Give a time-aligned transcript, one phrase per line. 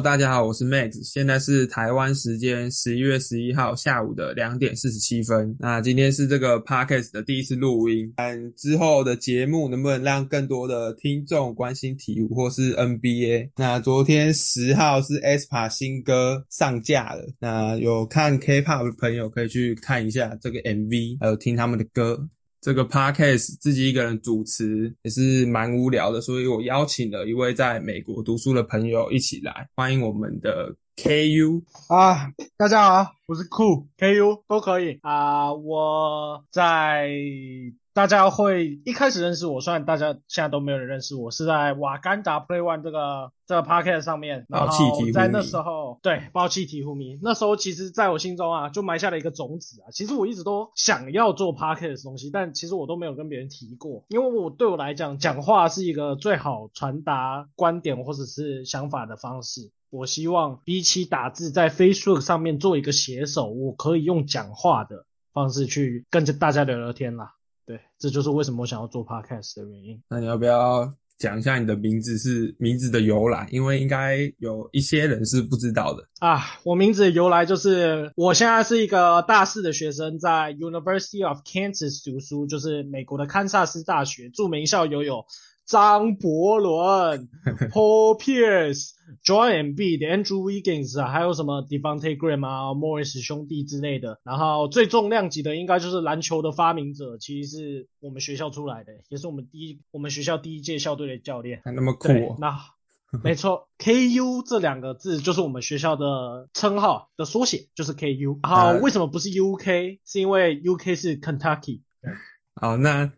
[0.00, 5.56] 大家好，我是 Max，现在是台湾时间十一月十一号下午的两点四十七分。
[5.58, 13.50] 那今天是这个 Podcast 的第一次录音，看之后的节目能不能让更多的听众关心体育或是 NBA。
[13.56, 22.28] 那昨天十号是 aespa 新歌上架了，那有看 K-pop 的朋友可以去看一下这个 MV，还有听他们的歌。
[22.60, 37.10] 这个 podcast 自己一个人主持也是蛮无聊的，所以我邀请了一位在美国读书的朋友一起来，欢迎我们的 KU 啊，大家好，我是酷 KU 都可以啊，我在。
[37.98, 44.72] 大家会一开始认识我，虽然大家现在都没有人认识我，是在瓦干达 Play One 这个这个 Podcast 上面，然后
[45.12, 49.90] 在那时候，对，爆气提呼迷，那时候其实在我心中啊，就埋下了一个种子啊。
[49.90, 59.72] 其实我一直都想要做 Podcast 东西，但其实我都没有跟别人提过，因为我对我来讲，讲话是一个最好传达观点或者是想法的方式。
[59.90, 67.32] 我希望比起打字在 Facebook 上面做一个写手，我可以用讲话的方式去跟着大家聊聊天啦。
[67.68, 70.02] 对，这就是为什么我想要做 podcast 的原因。
[70.08, 73.46] 那你要不要讲一下你的名字是名字的由来？
[73.52, 76.40] 因为应该有一些人是不知道的啊。
[76.64, 85.26] 我名字的由来就是，我现在是一个大四的学生，在 University of Kansas 读书，就是美国的堪萨斯大学，著名校友有。
[85.68, 87.28] 张伯伦、
[87.70, 94.18] Paul Pierce、Joel Embiid、Andrew Wiggins 啊，还有什么 Devonte Graham 啊、Morris 兄弟之类的。
[94.24, 101.60] 然后最重量级的应该就是篮球的发明者，其实是我们学校出来的，也是我们第一我们学校第一届校队的教练。
[101.62, 102.08] 还那么酷？
[102.38, 102.58] 那
[103.22, 108.38] 没错，KU 这两个字就是我们学校的称号的缩写，就是 KU。
[108.42, 109.98] 然后为什么不是 UK？
[110.06, 111.82] 是因为 UK 是 Kentucky。
[112.54, 113.12] 好，那。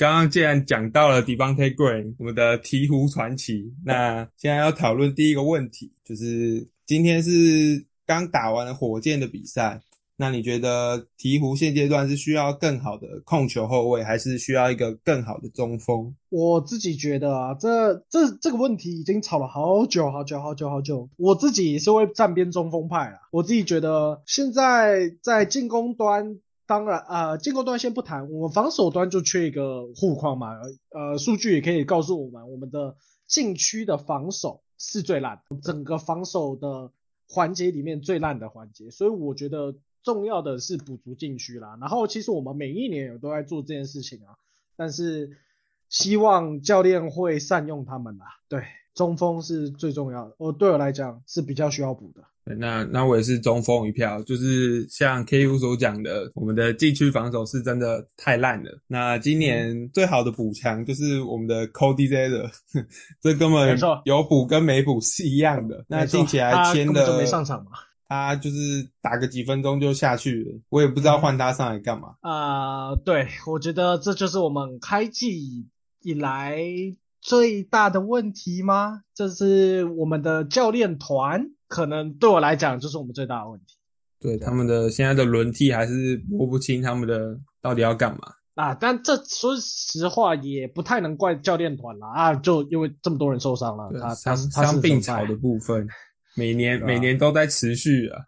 [0.00, 9.78] 刚刚既然讲到了 Devonte Green，我们的鹈鹕传奇，那现在要讨论第一个问题，就是今天是刚打完了火箭的比赛，
[10.16, 16.14] 那你觉得鹈鹕现阶段是需要更好的控球后卫，还是需要一个更好的中锋？
[16.30, 26.38] 我自己觉得啊，这这这个问题已经吵了好久好久好久好久，我自己是会站边中锋派啊，我自己觉得现在在进攻端。
[26.70, 30.54] 当然，呃，进攻端先不谈，我们防守端就缺一个护框嘛。
[30.90, 32.94] 呃，数据也可以告诉我们，我们的
[33.26, 36.92] 禁区的防守是最烂，整个防守的
[37.28, 38.88] 环节里面最烂的环节。
[38.92, 41.76] 所以我觉得重要的是补足禁区啦。
[41.80, 44.38] 然后其实我们每一年也都在做这件事情啊，
[44.76, 45.38] 但是
[45.88, 48.26] 希望教练会善用他们啦。
[48.48, 48.62] 对。
[49.00, 52.20] 中锋是最重要的，我对我来讲是比较需要补的。
[52.58, 58.78] 那那我也是中锋一票，就是像 KU 所讲的，我们的禁区防守是真的太烂了。
[58.86, 62.50] 那今年最好的补强就是我们的 Cody Zeller，
[63.22, 65.82] 这根本有补跟没补是一样的。
[65.88, 67.70] 那近期来签的没上场嘛？
[68.06, 72.16] 他就是打个几分钟就下去了，我也不知道换他上来干嘛。
[72.20, 75.66] 啊，对，我觉得这就是我们开季
[76.02, 76.58] 以来。
[77.20, 79.02] 最大的问题吗？
[79.14, 83.76] 这是我们的教练团，可能对我来讲就是我们最大的问题。
[84.18, 88.20] 对他们的现在的轮替还是摸不清他们的到底要干嘛
[88.54, 88.74] 啊？
[88.74, 95.88] 但这说实话也不太能怪教练团了啊，就因为这么多人受伤了，他伤伤病潮的部分，
[96.36, 98.20] 每年每年都在持续啊。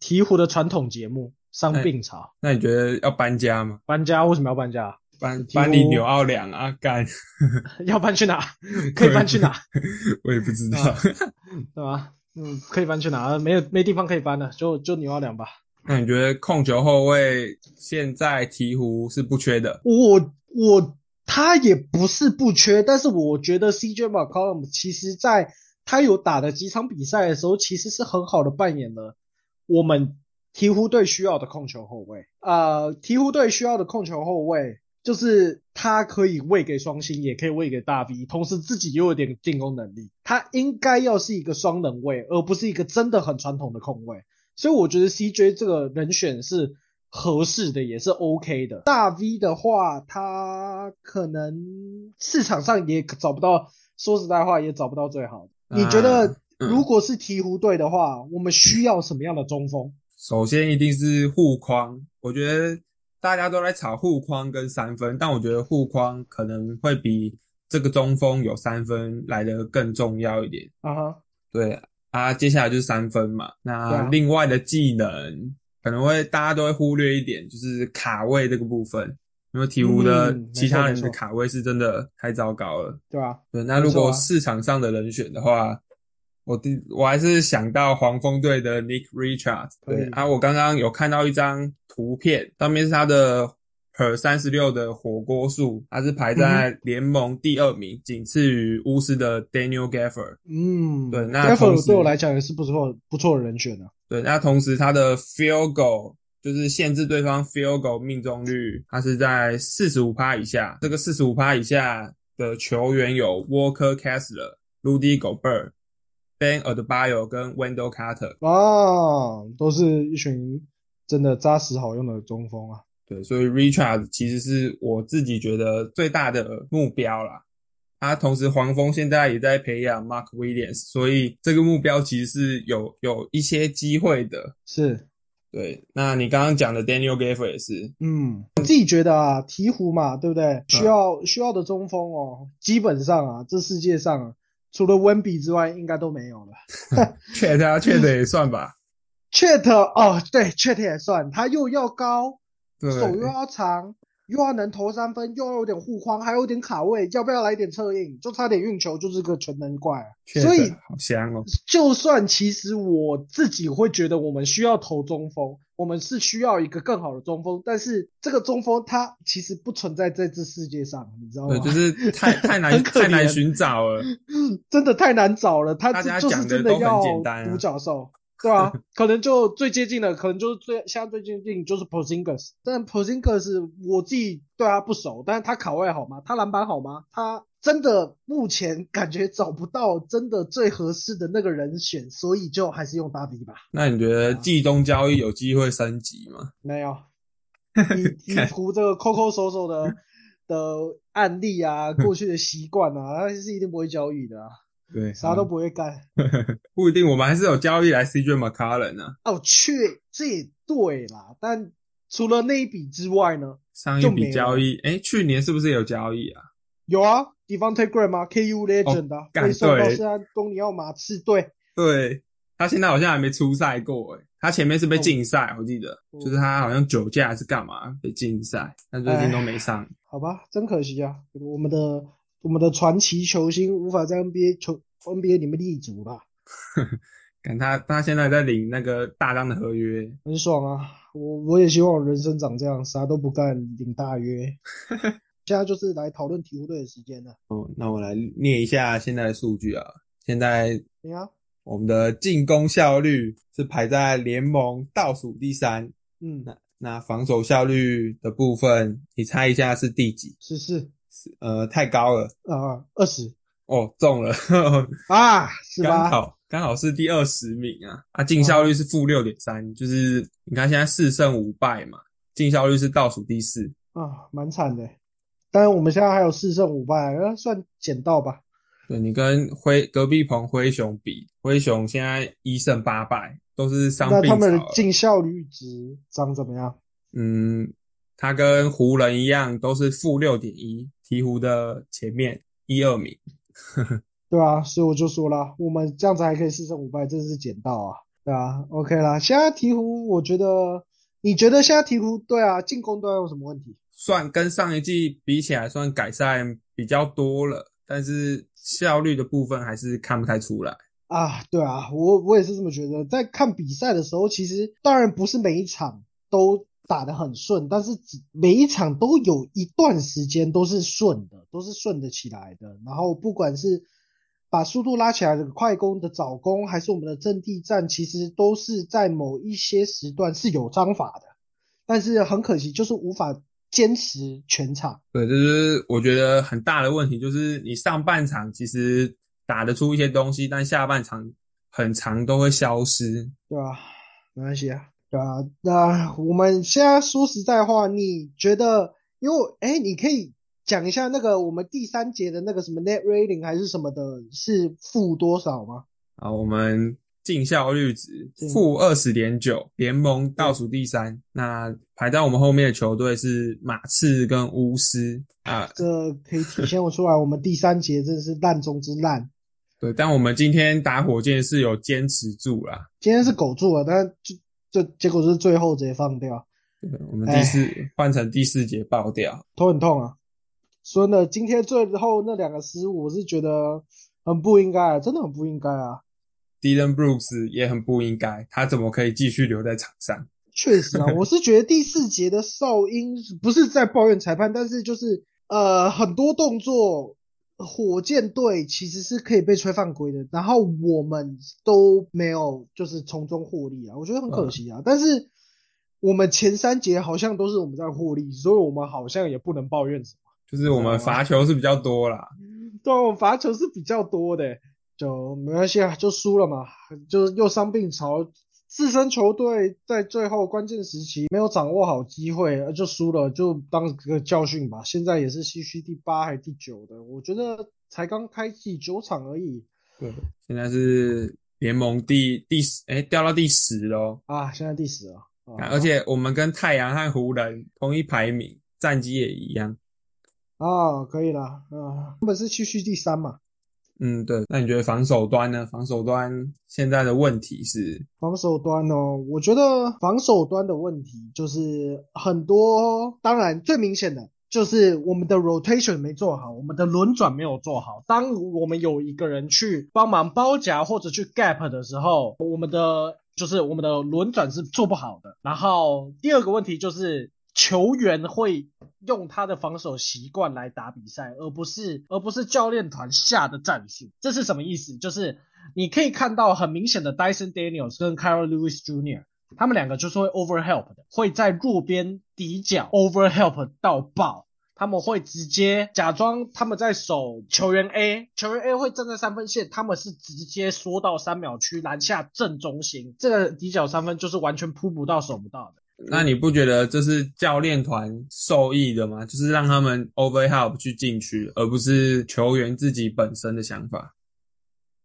[0.00, 3.80] 鹈鹕的传统节目伤病潮，那你觉得要搬家吗？
[3.84, 4.96] 搬家为什么要搬家？
[5.24, 7.06] 搬搬你纽奥良啊，干
[7.86, 8.38] 要搬去哪？
[8.94, 9.54] 可以搬去哪？
[10.22, 10.78] 我也不知道，
[11.74, 12.12] 对吧？
[12.36, 13.38] 嗯，可以搬去哪？
[13.38, 15.46] 没有没地方可以搬的，就就纽奥良吧。
[15.86, 19.80] 那你觉得控球后卫现在鹈鹕是不缺的？
[19.84, 25.52] 我我他也不是不缺，但是我觉得 CJ McCollum 其实在
[25.84, 29.16] 他有打的几场比赛的时候，其实是很好的扮演了
[29.66, 30.16] 我们
[30.54, 32.26] 鹈鹕队需要的控球后卫。
[32.40, 34.80] 呃，鹈鹕队需要的控球后卫。
[35.04, 40.10] 就是他可以喂给双星，也可以喂给大 V，同时自己又有点进攻能力。
[40.24, 44.24] 他应该要是一个双能位，而不是一个真的很传统的控位。
[44.56, 46.76] 所以我觉得 CJ 这个人选是
[47.10, 48.80] 合适的，也是 OK 的。
[48.86, 55.76] 大 V 的话，他可能市场上也找不到，说实在话也找不到最好的。
[55.76, 59.92] 你觉得如果是鹈鹕队的话，我们需要什么样的中锋？
[60.16, 62.80] 首先一定是护框，我觉得。
[63.24, 67.34] 大家都在炒护框跟三分，但我觉得护框可能会比
[67.70, 70.70] 这个中锋有三分来的更重要一点。
[70.82, 71.16] 啊哈，
[71.50, 71.80] 对
[72.10, 73.50] 啊，接下来就是三分嘛。
[73.62, 75.08] 那另外的技能
[75.82, 79.16] 可能会大家都会忽略一点，就是卡位这个部分，
[79.54, 83.00] 因为鹈鹕的其他人的卡位是真的太糟糕了。
[83.08, 85.80] 对啊，对，那如果市场上的人选的话，
[86.44, 89.72] 我第我还是想到黄蜂队的 Nick Richards。
[89.86, 93.48] 对啊，我刚刚有看到一张图片，上面是他的
[93.94, 100.36] per 三十六的火锅数，他是排在联盟第二名，仅次于巫师的 Daniel Gaffer。
[100.46, 103.88] 嗯，对，那 Gaffer 对我来讲也是不错不错的人选啊。
[104.08, 110.76] 对，那同时他的 field goal 就是限制对方 field goal 命中率，他是在四十五趴以下。
[110.82, 115.70] 这个四十五趴以下的球员有 Walker Kessler、Rudy Gobert。
[116.44, 120.60] Ben Adebayo 跟 Wendell Carter 啊，都是一群
[121.06, 122.80] 真的扎实好用的中锋啊。
[123.06, 127.42] 对，所以 Richard 其实是我自己觉得最大的目标啦。
[127.98, 134.54] 他同时黄蜂现在也在培养 Mark Williams，所以这个目标其实是有有一些机会的。
[134.66, 135.08] 是，
[135.50, 135.86] 对。
[135.94, 140.62] 那你刚刚讲的 Daniel Gafford 也是，嗯，我自己觉得啊，鹈鹕嘛，对不对？
[140.68, 144.36] 需要需要的中锋哦，基本上啊，这世界上。
[144.74, 146.52] 除了温比之外，应该都没有了。
[147.32, 148.74] Chat 啊，Chat 也算吧。
[149.30, 151.30] Chat 哦，对，Chat 也算。
[151.30, 152.40] 他又要高，
[152.80, 153.94] 手又要长，
[154.34, 157.08] 又要能投三分，又要有点护框，还有点卡位。
[157.12, 158.18] 要不要来点策应？
[158.20, 160.04] 就差点运球，就是个全能怪。
[160.26, 161.44] 所以好香哦。
[161.66, 165.56] 就算其实我自己会觉得，我们需要投中锋。
[165.76, 171.58] 我们是需要一个更好的中锋，但是这个中锋他其实不存在在这世界上，你知道吗？
[171.58, 174.00] 对，就是太 太难太难寻找了，
[174.70, 175.74] 真的太难找了。
[175.74, 178.08] 他就是真的要独角兽，
[178.44, 178.72] 对啊？
[178.94, 186.22] 可能就最接近的，可能就是最现在最接近就是 Porzingis，但 Porzingis 我自己对他不熟，但是他卡位好吗？
[186.24, 187.04] 他篮板好吗？
[187.10, 187.44] 他。
[187.64, 193.54] 真的目前感觉找不到真的最合适的那个人选，所以就还是用大 B 吧。
[193.72, 196.50] 那你觉得季中交易有机会升级吗？
[196.60, 196.94] 没有，
[197.96, 199.94] 以以图这个抠抠搜搜的
[200.46, 200.56] 的
[201.12, 204.36] 案例啊，过去的习惯啊，他是一定不会交易的。
[204.92, 205.92] 对，啥都不会干。
[206.74, 209.16] 不一定，我们还是有交易来 CJ McCollum 啊。
[209.24, 209.72] 哦，确
[210.12, 211.72] 这也对啦，但
[212.10, 213.58] 除了那一笔之外呢？
[213.72, 216.42] 上一笔交易，哎，去年是不是有交易啊？
[216.86, 217.26] 有啊。
[217.46, 221.50] Devonte Graham 啊，KU Legend 啊，被送到圣安东尼奥马刺队。
[221.76, 222.22] 对，
[222.56, 225.94] 他现在好像还没出赛过诶，他前面是被禁赛，我记得，
[226.24, 229.86] 就是他好像酒驾还是干嘛被禁赛，但最近都没上。
[230.06, 232.02] 好吧，真可惜啊，我们的
[232.44, 236.20] 我们的传奇球星无法在 NBA 球 NBA 里面立足了。
[237.42, 240.90] 看他他现在在领那个大张的合约，很爽啊！
[241.14, 244.46] 我我也希望人生长这样，啥都不干领大约。
[245.46, 247.34] 现在就是来讨论鹈鹕队的时间了。
[247.48, 249.82] 哦，那我来念一下现在的数据啊。
[250.26, 251.32] 现在，你好，
[251.62, 255.90] 我们的进攻效率是排在联盟倒数第三。
[256.20, 260.36] 嗯，那那防守效率的部分，你猜一下是第几？
[260.40, 260.90] 十四。
[261.40, 262.24] 呃，太高了。
[262.44, 263.32] 啊，二十。
[263.66, 264.34] 哦，中了。
[265.08, 265.88] 啊，是吧？
[265.88, 268.02] 刚好刚好是第二十名啊。
[268.12, 271.98] 啊，进效率是负六点三，就是你看现在四胜五败嘛，
[272.34, 273.72] 进效率是倒数第四。
[273.92, 274.88] 啊，蛮惨的。
[275.50, 278.40] 但是我们现在还有四胜五败，算捡到吧？
[278.86, 284.20] 对你跟灰隔壁棚灰熊比，灰熊现在一胜八败，都是伤病。
[284.20, 286.76] 那他们的进效率值长怎么样？
[287.12, 287.72] 嗯，
[288.16, 293.16] 他跟湖人一样，都是负六点一，鹈鹕的前面一二名。
[294.30, 297.96] 对啊，所以我就说了，我们这样子还可以四胜五败，真是捡到啊！
[298.24, 299.18] 对啊，OK 啦。
[299.18, 300.84] 现在鹈鹕，我觉得，
[301.20, 303.76] 你觉得现在鹈鹕对啊，进攻端有什么问题？
[303.92, 311.44] 算跟上一季比起来，算改善比较多了，但是效率的部分还是看不太出来啊。
[311.48, 313.04] 对啊，我我也是这么觉得。
[313.04, 317.90] 在看比赛的时候，其实当然不是每一场都打得很顺，但是
[318.32, 322.78] 每一场都有一段时间都是顺的，都是顺得起来的。
[322.84, 323.84] 然后不管是
[324.50, 331.36] 把速度拉起来的快攻的早攻，还是我们的阵地战，其实都是在某一些时段是有章法的。
[331.86, 333.40] 但是很可惜，就是无法。
[333.70, 341.32] 坚持全场，对，就是我觉得很大的问题，就是你上半场其实打得出一些东西，但下半场
[341.70, 343.76] 很长都会消失，对啊？
[344.32, 344.80] 没关系啊，
[345.14, 345.36] 对啊。
[345.60, 350.32] 那我们现在说实在话，你觉得，因为哎，你可以
[350.64, 354.02] 讲一下那个我们第三节的那个什么 net rating 还是什么的，
[354.32, 355.84] 是负多少吗？
[356.16, 356.96] 啊，我们。
[357.24, 361.22] 净效率值负二十点九，联盟倒数第三。
[361.32, 369.30] 那排在我们后面的球队是马刺跟巫师啊，这可以体现我出来，我们第三节真的是烂中之烂。
[369.80, 374.34] 对，但我们今天打火箭是有坚持住啦，今天是苟住了，但就
[374.74, 376.44] 这结果是最后直接放掉。
[376.80, 377.64] 对，我们第四
[377.96, 380.14] 换成第四节爆掉，头很痛啊。
[380.82, 383.84] 说呢，今天最后那两个失误，我是觉得
[384.24, 386.00] 很不应该，真的很不应该啊。
[386.60, 390.26] Dylan Brooks 也很不应该，他怎么可以继续留在场上？
[390.52, 397.14] 确实啊， 我是觉得第四节的哨音不是在抱怨裁判，但是就是呃很多动作，
[397.56, 404.82] 火箭队其实是可以被吹犯规的，然后我们都没有就是从中获利啊，我觉得很可惜啊。
[404.84, 405.30] 但是
[406.00, 410.20] 我们前三节好像都是我们在获利，所以我们好像也不能抱怨什么。
[410.50, 412.28] 就是我们罚球是比较多啦，
[412.82, 414.58] 对，我们罚球是比较多的，
[414.96, 416.66] 就没关系啊，就输了嘛，
[417.08, 418.30] 就又伤病潮。
[418.74, 424.82] 自身球队在最后关键时期没有掌握好机会，就输了，就当个教训吧。
[424.82, 429.64] 现在也是西区第八还是第九的，我觉得才刚开季九场而已。
[430.00, 430.12] 对，
[430.48, 434.20] 现在是联盟第第十，哎，掉到第十喽。
[434.26, 435.22] 啊，现在第十了。
[435.56, 439.76] 而且我们跟太阳和湖人同一排名，战绩也一样。
[440.56, 441.42] 啊，可以了。
[441.42, 443.38] 啊，他们是西区第三嘛。
[444.00, 445.66] 嗯，对，那你觉得防守端呢？
[445.66, 458.02] 防守端现在的问题是防守端哦，我觉得防守端的问题就是很多，当然最明显的就是我们的 rotation 没做好，我们的轮转没有做好。
[458.06, 465.36] 当我们有一个人去帮忙包夹或者去 gap 的时候，我们的就是我们的轮转是做不好的。
[465.42, 468.68] 然后第二个问题就是球员会。
[469.06, 474.08] 用他的防守习惯来打比赛，而不是而不是教练团下的战术。
[474.18, 474.96] 这是什么意思？
[474.96, 475.40] 就是
[475.74, 479.24] 你可以看到很明显的 Dyson Daniels 跟 Carl Lewis Jr.
[479.58, 484.46] 他们两个就是会 overhelp 的，会在弱边底角 overhelp 到爆。
[484.74, 495.82] 他们会直接假装他们在守球员 A，球员 A 会站在三分线，他们是直接缩到三秒区篮下正中心，这个底角三分就是完全扑不到、守不到的。
[495.96, 499.24] 那你不觉得这是教练团受益的吗？
[499.24, 504.14] 就是让他们 overhelp 去禁区，而不是球员自己本身的想法。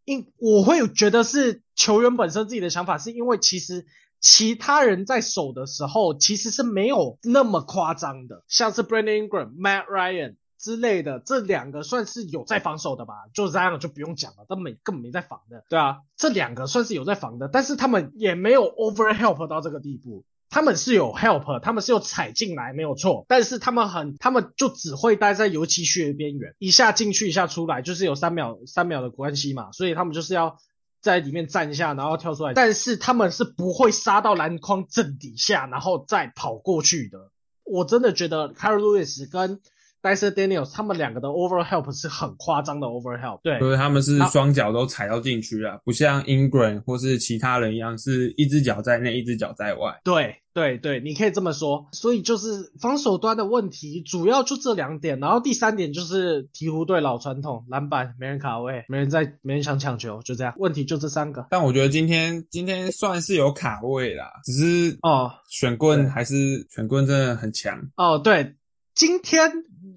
[0.06, 3.86] 因我会觉得是球员本身自己的想法，是因为其实
[4.20, 13.14] 其他人在守的时候其实是没有那么夸张的，像是 Brandon Ingram、Matt Ryan 之类的，这两个算是有在防守的吧？
[13.34, 20.26] 就 Zion 就不用讲了，他们根本没在防的，对啊，这两个算是有在防的，但是他们也没有 overhelp 到这个地步。
[20.50, 30.58] 他们是有 help，他们是有踩进来没有错，但是他们很，他们就只会待在油漆区的边缘，一下进去一下出来，就是有三秒三秒的关系嘛，所以他们就是要
[31.02, 37.32] 在里面站一下，然后跳出来，但是他们是不会杀到篮筐正底下，然后再跑过去的。
[37.64, 39.62] 我真的觉得 Carl Lewis 跟
[40.02, 50.00] Dyson Daniels 他们两个的 overhelp 是很夸张的 overhelp，对，所以他们是双脚都踩到禁区了，不像 Ingram 或是其他人一样是一只脚在内，一只脚在外。
[50.04, 51.88] 对对对，你可以这么说。
[51.92, 55.20] 所以就是防守端的问题，主要就这两点。
[55.20, 60.54] 然后第三点就是鹈鹕队老传统，篮板没人卡位，没人在，没人想抢球，就这样。
[60.58, 61.46] 问题就这三个。
[61.50, 68.18] 但我觉得今天今天算是有卡位啦，只是哦，选棍还是选棍真的很强哦。
[68.18, 68.56] 对，
[68.96, 69.52] 今天。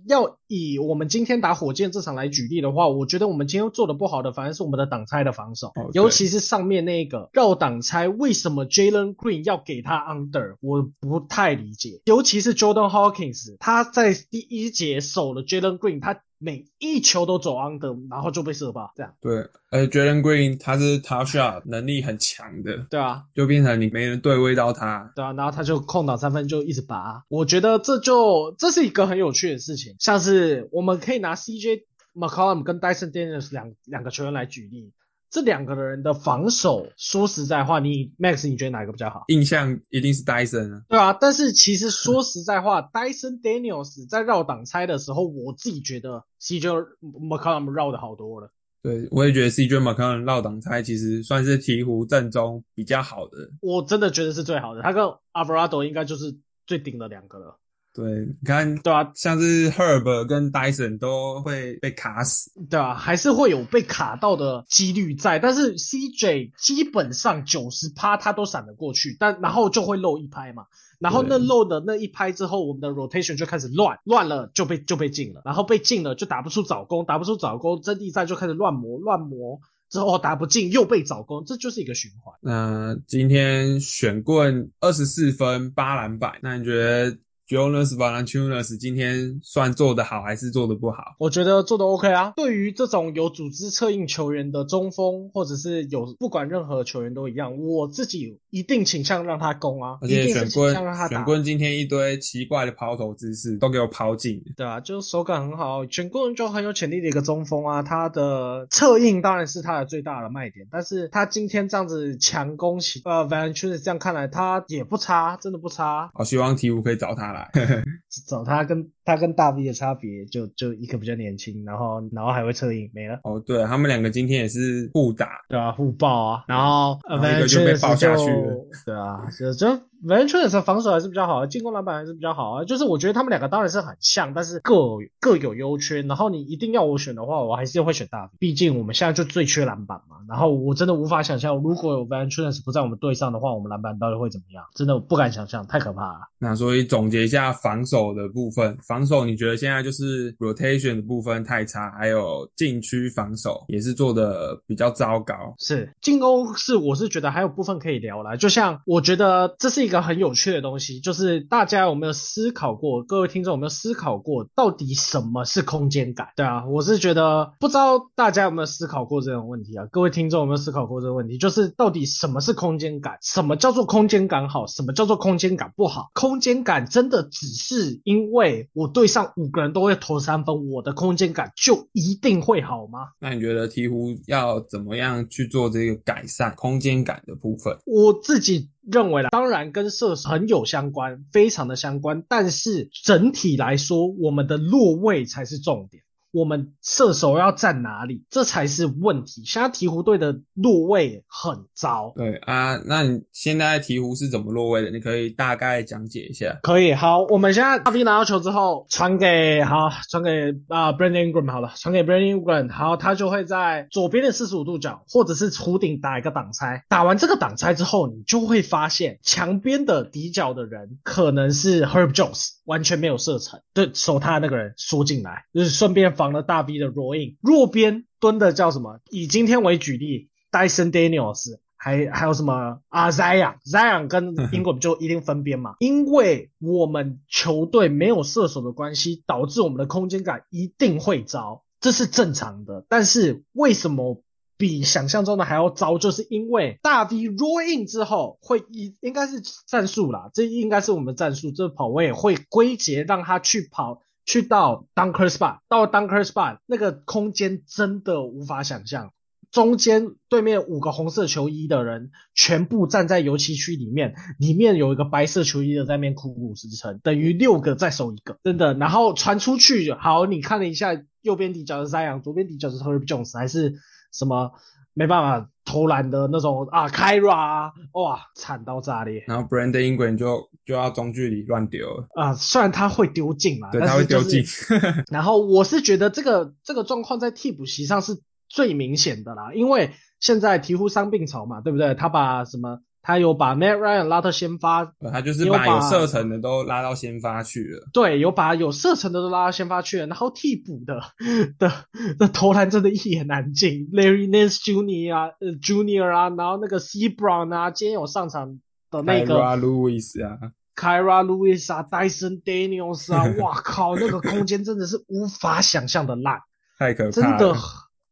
[0.08, 10.56] 要以我们今天打火箭这场来举例的话，我觉得我们今天做的不好的反而是我们的挡拆的防守，尤其是上面那个绕挡拆，为什么 Jalen Green 要给他 under？
[10.60, 16.20] 我不太理解，尤其是 Jordan Hawkins，他在第一节守了 Jalen Green，他。
[16.42, 19.14] 每一球都走 under，然后就被射爆，这样。
[19.20, 27.24] 对，而且 Jalen Green 他是 top shot 能力很强的，对啊，就变成你没人对位到他，对啊，然后他就空档三分就一直拔。
[27.28, 31.84] 我觉得这就这是一个很有趣的事情，像是我们可以拿 CJ
[32.14, 34.92] McCollum 跟 Dyson Daniels 两两个球员来举例。
[35.32, 39.24] 这两个人的防守，说实在话，你 Max 你觉得哪个比较好？
[39.28, 40.82] 印象一定是 Dyson 啊。
[40.90, 48.50] 对啊，但是其实说实在话，Dyson Daniels 在绕挡拆的时候，我自己觉得 CJ McCollum 绕的好多了。
[48.82, 53.48] 对，我也觉得 CJ McCollum 绕挡拆其实算是鹈鹕阵中比较好的。
[53.62, 56.36] 我真的觉得是最好的，他跟 Alvarado 应该就是
[56.66, 57.58] 最顶的两个了。
[57.94, 70.64] 对，你看，对啊，像是 Herb 跟 Dyson 都会被卡死，对啊，还是会有被卡到的几率在，但是 CJ 基本上九十趴他都闪得过去，但然后就会漏一拍嘛，
[71.00, 82.34] 然后那漏的那一拍之后，我们的 rotation 就开始乱，乱了就被就被禁了，然后被禁了就打不出早攻，打不出早攻，阵地战就开始乱磨乱磨，之后打不进又被早攻，这就是一个循环。
[82.40, 87.18] 那今天选棍二十四分八篮板，那你觉得？
[87.48, 91.16] Jonas Valanciunas 今天算做得好还是做得不好？
[91.18, 92.32] 我觉得做的 OK 啊。
[92.36, 107.82] 对于这种有组织策应球员的中锋，或者是有不管任何球员都一样，我自己一定倾向让他攻啊，而且选棍选选棍今天一堆奇怪的抛投姿势都给我抛进，对啊，就是手感很好，选棍就很有潜力的一个中锋啊。
[107.82, 116.10] 他的策应当然是他的最大的卖点，但是他今天这样子强攻起呃 Valanciunas 这样看来他也不差，真的不差。
[116.14, 117.50] 好希望鹈鹕可以找他来。
[118.28, 123.18] 找他跟他跟大 V 的差别，就就一个比较年轻，然后然后还会侧影，没了。
[123.24, 129.91] 哦，对他们两个今天也是互打，对啊，互爆啊，然后一个就被爆下去了，对啊，就就。
[130.04, 132.64] V a n c u 防守还是比较好，进攻篮板还是比较好啊。
[132.64, 134.74] 就是我觉得他们两个当然是很像，但是各
[135.20, 136.02] 各有优缺。
[136.02, 140.16] 然后你一定要我选的话，我还是会选大毕竟我们现在就最缺篮板嘛。
[140.28, 144.64] 然后我真的无法想象，如果有 v a n c u 不在我们队上的话，我们篮板到底会怎么样？
[144.74, 146.20] 真的不敢想象，太可怕了。
[146.38, 155.34] 那所以总结一下防守的部分，防守 你觉得现在就是 rotation 的部分太差，还有禁区防守也是做的比较糟糕。
[155.58, 160.72] 是进攻是我是觉得还有部分可以聊了，就像我觉得这是一个很有趣的东西。
[160.72, 163.02] 东西就是大家有没有思考过？
[163.02, 166.28] 各位听众有没有思考过，到底什么是空间感？
[166.34, 169.84] 对啊，我是觉得不知道大家有没有思考过这种问题啊？
[169.92, 171.36] 各位听众有没有思考过这个问题？
[171.36, 173.18] 就是到底什么是空间感？
[173.20, 174.66] 什么叫做空间感好？
[174.66, 176.10] 什么叫做空间感不好？
[176.14, 183.08] 空间感真的只是因为我对上五个人都会投三分，我的空间感就一定会好吗？
[183.20, 187.76] 那你觉得鹈鹕要怎么样去做这个改善空间感的部分？
[187.84, 188.70] 我自己。
[188.82, 192.24] 认为啦，当然跟射手很有相关，非常的相关。
[192.28, 196.02] 但是整体来说，我们的落位才是重点。
[196.32, 199.42] 我们射手要站哪里，这才是问题。
[199.44, 202.14] 现在鹈鹕队的落位很糟。
[202.16, 204.90] 对啊，那你现在鹈鹕是怎么落位的？
[204.90, 206.58] 你可以大概讲解一下。
[206.62, 216.84] 可以，好，我们现在大 V 拿到球之后，传给好，传给啊 Brandon Ingram 好了，传给 Brandon Ingram，好，他就会在左边的四十五度角，或者是弧顶打一个挡拆。
[216.88, 226.12] 打完这个挡拆之后，你就会发现墙边的底角的人可能是 Herb Jones，完全没有射程，对守他那个人缩进来，就是顺便。
[226.22, 229.00] 防了大 V 的 Roin，弱边蹲的叫什么？
[229.10, 235.74] 以今天为举例，Dyson Daniels，还还有什么啊？Zion，Zion 跟英国就一定分边嘛？
[235.80, 242.86] 因为我们球队没有射手的关系，导致我们的空间感一定会糟，这是正常的。
[242.88, 244.22] 但是为什么
[244.56, 245.98] 比想象中的还要糟？
[245.98, 254.02] 就是因为大 V Roin 之后会一应该是战术啦，这应该是我们的战术，这跑位会归结让他去跑。
[254.24, 259.12] 去到 Dunker Spot，到 Dunker Spot 那个空间真的无法想象，
[259.50, 268.74] 中间对面五个红色球衣的人全部站在油漆区里面，里面有一个白色球衣的在那边苦苦支撑，等于六个再守一个，真的。
[268.74, 273.74] 然后传出去，好，你看了一下右边底角是 Zion，左边底角是 Herb Jones，还是
[274.12, 274.52] 什么？
[274.94, 279.24] 没办法投篮的那种啊，Kyra，哇，惨到炸裂。
[279.26, 284.44] 然后 Brandon Ingram 就就要中距离乱丢啊，虽然他会丢进嘛，对，他会丢进。
[285.10, 291.94] 然后我是觉得这个这个状况在替补席上是最明显的啦，因为现在鹈鹕伤病潮嘛，对不对？
[291.94, 292.80] 他把什么？
[293.02, 297.88] 他有把 Matt Ryan 拉到先发，他就是把有射程的都拉到先发去了。
[297.92, 301.00] 对，有把有射程的都拉到先发去了，然后替补的
[301.58, 301.72] 的
[302.18, 308.60] 的投篮真的一言难尽，Larry Nance Junior 啊，Junior 啊，然后那个 C Brown 啊，今天有上场
[308.90, 310.38] 的那个 Kyra Lewis 啊
[310.76, 316.40] ，Kyra Lewis 啊，Dyson Daniels 啊， 哇靠，那个空间真的是无法想象的烂，
[316.78, 317.54] 太可怕，真的。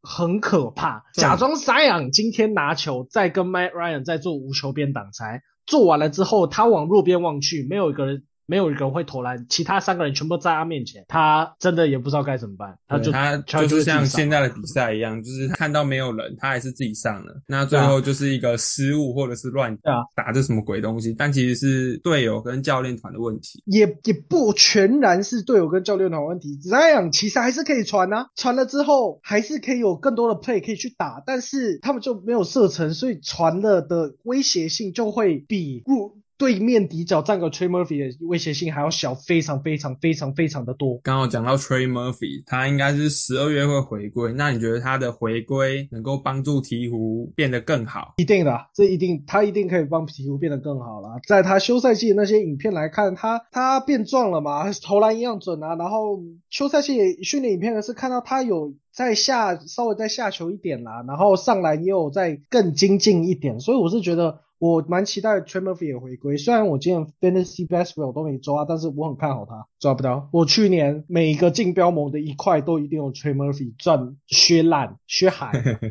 [0.03, 8.25] 很可怕，假装 Zion 今天拿球，在跟 Matt Ryan 在做无球边挡拆，做完了之后，他往弱边望去，没有一个人。
[8.51, 12.77] 没有一个人会投篮，其他三个人全部在他面前，他真的也不知道该怎么办。
[12.89, 17.41] 他就他就是像现在的比赛一样，就是看到没有人，他还是自己上了。
[17.47, 21.15] 那最后就是一个失误或者是乱打，打这什么鬼东西？
[21.17, 26.59] 但其实是队友跟教练团的问题，也也不全然是队友跟教练团问题。
[26.61, 36.19] 这样其实还是可以传啊，传了之后还是可以有更多的 play 可以去打，但是他们就没有射程，所以传了的威胁性就会比入。
[36.41, 40.99] 对面底角站个 Trey Murphy 的威胁性还要小，非常非常非常非常的多。
[41.03, 44.33] 刚好讲到 Trey Murphy，他应该是十二月会回归。
[44.33, 48.15] 那你觉得他的回归能够帮助鹈鹕变得更好？
[48.17, 51.21] 一定的，这一定他一定可以帮鹈鹕变得更好了。
[51.29, 55.77] 在他休赛季的那些影片来看，他他变壮了嘛，投篮一样准啊。
[55.77, 63.61] 然后休赛季训练影片呢是看到他有在下稍微在下球一点啦，然后上篮也有在更精进一点。
[63.61, 64.41] 所以我是觉得。
[64.61, 66.37] 我蛮期待 Trey Murphy 也回归。
[66.37, 69.67] 虽然我今年 Fantasy Basketball 都没抓，但是我很看好他。
[69.79, 75.51] 抓不到，我去年每一个竞标盟的一块都一定有 Trey Murphy 赚削烂削海。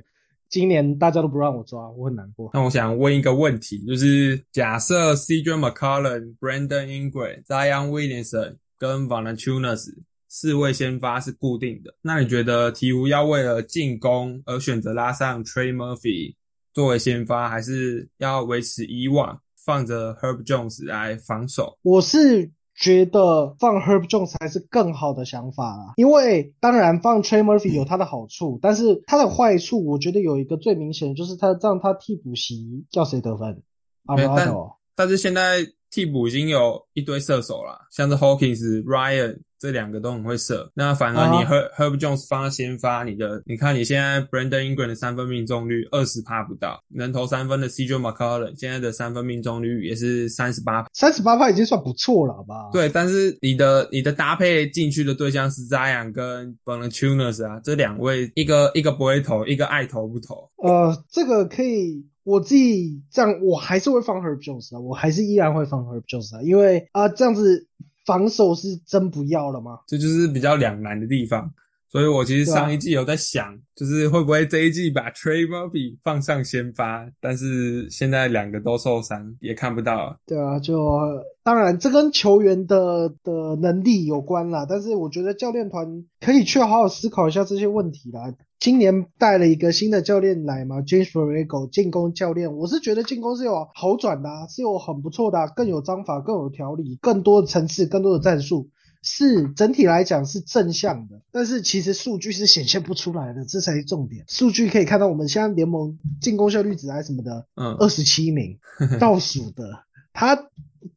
[0.49, 2.51] 今年大家都不让我抓，我很难过。
[2.53, 9.95] 那我想问一个问题，就是假设 CJ McCollum、Brandon Ingram、Zion Williamson 跟 Valanciunas
[10.27, 16.36] 四位先发是固定的，那你觉得鹈鹕要为了进攻而选择拉上 Trey Murphy
[16.73, 21.77] 作为先发，还是要维持以往放着 Herb Jones 来防守？
[21.82, 22.51] 我是。
[22.82, 33.62] 觉得放 Herb Jones 才是更好的想法啦，因为当然放 Trey Murphy 有他的好处，但是他的坏处，我觉得有一个最明显的，就是他让他替补席叫谁得分？
[34.05, 34.55] 阿布但
[34.95, 35.58] 但是现在
[35.91, 39.41] 替补已经有一堆射手了，像是 Hawkins、Ryan。
[39.60, 52.69] 这两个都很会射，那反而你 Herb Herb Jones 放先发，你的你看你现在 Brandon Ingram 的三分命中率二十趴不到，能投三分的 CJ McCollum 现在的三分命中率也是三十八，三十八趴已经算不错了，好不好？
[52.72, 60.50] 对，但是你的你的搭配进去的对象是 Zion 跟 b o n a t u n e s 啊，这两位一个一个不会投，一个爱投不投。
[60.63, 67.67] 呃，这个可以我自己这样，我还是会放 Herb Jones 啊，我还是依然会放 Herb Jones 啊，因为啊这样子。
[68.10, 69.82] 防守是真不要了吗？
[69.86, 71.54] 这就是比较两难的地方，
[71.91, 80.17] 所以我其实上一季有在想，就是会不会这一季把 Trey Murphy 放上先发，但是现在两个都受伤，也看不到。
[80.26, 81.00] 对啊，就
[81.43, 88.34] 当然这跟球员的的能力有关啦，但是我觉得教练团可以去好好思考一下这些问题啦。
[88.60, 98.67] 今年带了一个新的教练来嘛，James Borrego 进攻教练，我是觉得进攻是有好转的，是有很不错的，更有章法，更有条理，更多的层次，更多的战术，
[99.02, 101.22] 是整体来讲是正向的。
[101.32, 104.26] 但是其实数据是显现不出来的，这才是重点。
[104.28, 108.60] 数据可以看到，我们现在联盟进攻效率值还是什么的，嗯，二十七名，
[109.00, 109.86] 倒数的。
[110.12, 110.38] 他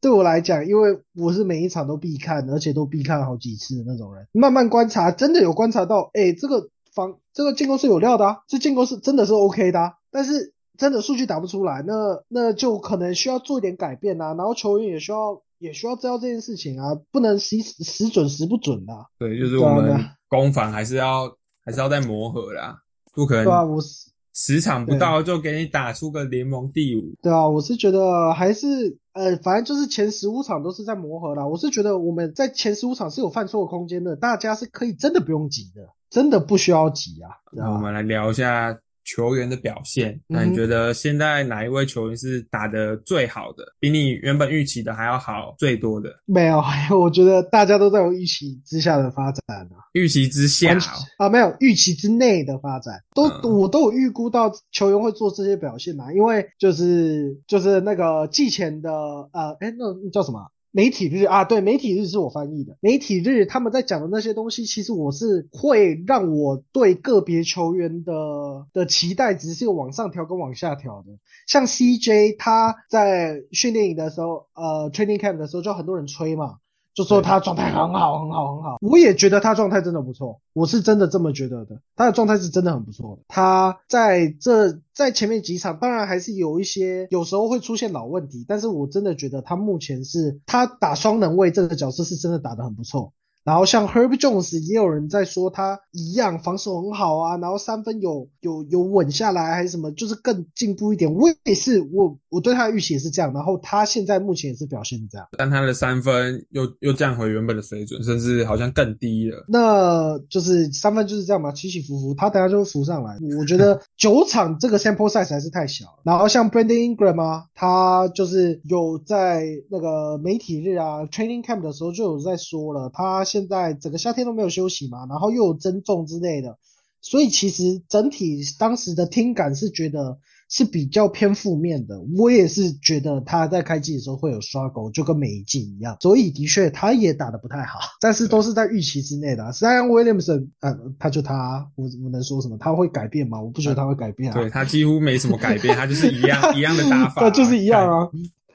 [0.00, 6.70] 对我来讲，因为我是每一场都必看，而且都必看好几次的那种人，慢慢观察，真的有观察到，哎，这个。
[6.94, 18.92] 防这个进攻是有料的啊，这进攻是真的是 OK 的，但是真的数据打不出来，那那就可能需要做一点改变啊，然后球员也需要也需要知道这件事情啊，不能时时准时不准的。
[19.18, 21.32] 对，就是我们攻防还是要
[21.64, 22.78] 还是要再磨合啦，
[23.12, 23.44] 不可能。
[23.44, 27.14] 对啊，我是十场不到就给你打出个联盟第五。
[27.22, 31.46] 对啊，我是觉得还是呃，反正就是前十五场都是在磨合啦。
[31.46, 35.88] 我是觉得我们在前十五场是有犯错的空间的，大家是可以真的不用急的。
[36.10, 37.40] 真的不需要急啊！
[37.52, 38.78] 那我们来聊一下
[39.14, 40.18] 球员的表现。
[40.26, 46.10] 那你觉得现在哪一位球员是打的最好的，比你原本预期的还要好最多的？
[46.24, 46.62] 没有，
[46.98, 49.76] 我觉得大家都在有预期之下的发展啊。
[49.92, 50.78] 预期之下
[51.18, 56.12] 啊，没有预期之内的发展，都我都有预估到球员会做这些表现嘛。
[56.12, 58.90] 因为就是就是那个季前的
[59.32, 60.40] 呃，哎，那叫什么？
[60.72, 62.76] 媒体日啊，对，媒体日是我翻译的。
[62.80, 71.12] 媒体日他们在讲的那些东西，其实我是会让我对个别球员的的期待值是有往上调跟往下调的。
[71.46, 76.56] 像 CJ 他在训练营的时候，呃，training camp 的时候，就很多人吹嘛。
[76.94, 78.76] 就说他状态很好，很好，很好。
[78.80, 81.80] 我也觉得他状态真的不错，我是真的这么觉得的。
[81.96, 83.22] 他的状态是真的很不错的。
[83.28, 93.12] 他在这在前面几场，当然还是有一些，有时候会出现老问题，但是我真的觉得他目前是他打双能位这个角色是真的打得很不错。
[93.44, 101.12] 然后像 Herb Jones 也有人在说他一样防守很好啊，然后三分有有有稳下来还是什么，就是更进步一点。
[101.12, 103.32] 我也是，我我对他的预期也是这样。
[103.32, 109.44] 然后他现在目前也是表现这样，但他的三分又又降回原本的水准，甚至好像更低了。
[109.48, 113.18] 那就是三分就是这样嘛，起起伏伏，他等下就会浮上来。
[113.40, 115.86] 我觉得 九场这个 sample size 还是太小。
[116.04, 123.24] 然后像 Brandon Ingram 啊，他就是有在那个媒体日啊 training camp 的时候就有在说了，他。
[123.32, 126.58] 现在整个夏天都没有休息嘛，然后又有增重之类的，
[127.00, 130.18] 所以其实整体当时的听感是觉得
[130.50, 131.98] 是比较偏负面的。
[132.18, 135.96] 我也是觉得他在开机的时候会有刷狗，就跟每一季一样。
[136.00, 139.44] 所以的确他也打的不太好， 但是都是在预期之内的。
[139.44, 139.50] 啊。
[139.52, 142.58] 虽然 Williamson，呃，他就他，我我能说什么？
[142.58, 143.40] 他会改变吗？
[143.40, 144.34] 我不觉得他会改变啊。
[144.38, 148.06] 对他几乎没什么改变，他就是一样 一样的打法，就是一样啊。